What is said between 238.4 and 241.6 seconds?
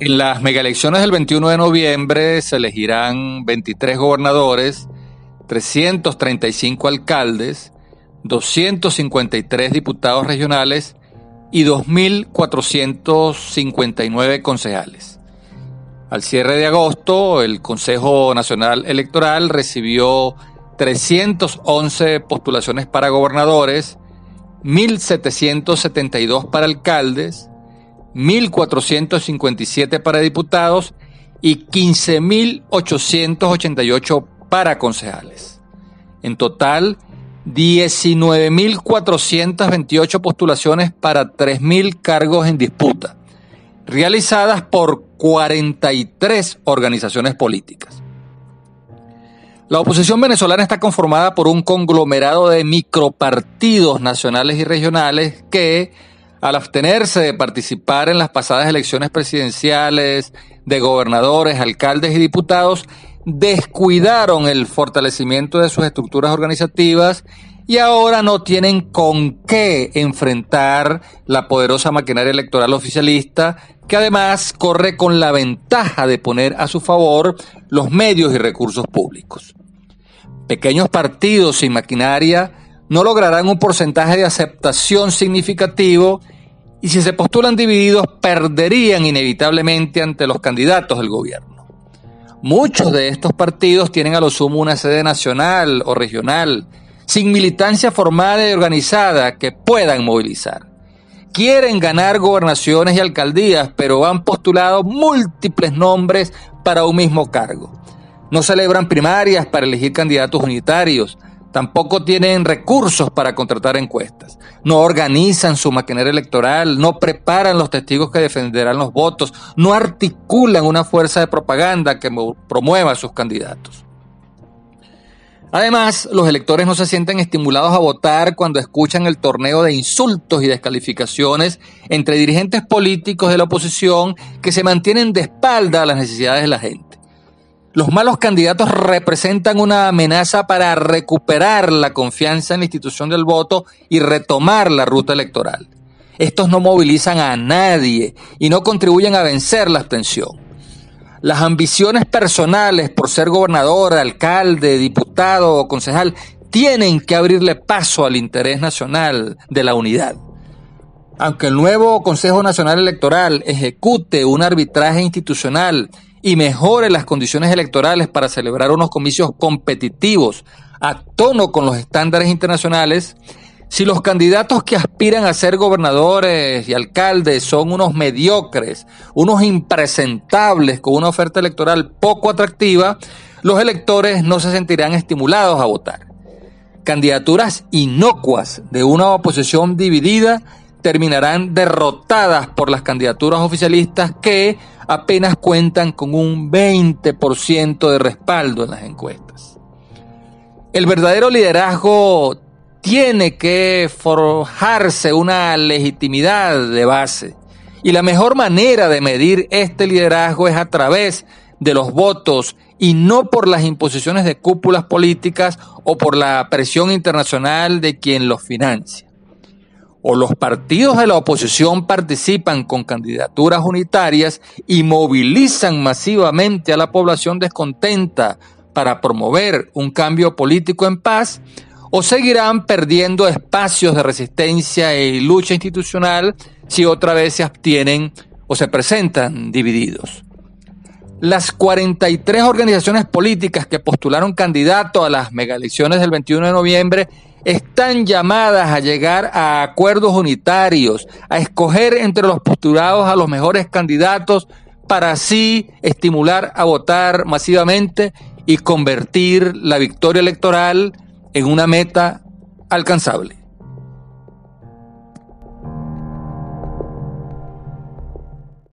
o se presentan divididos. Las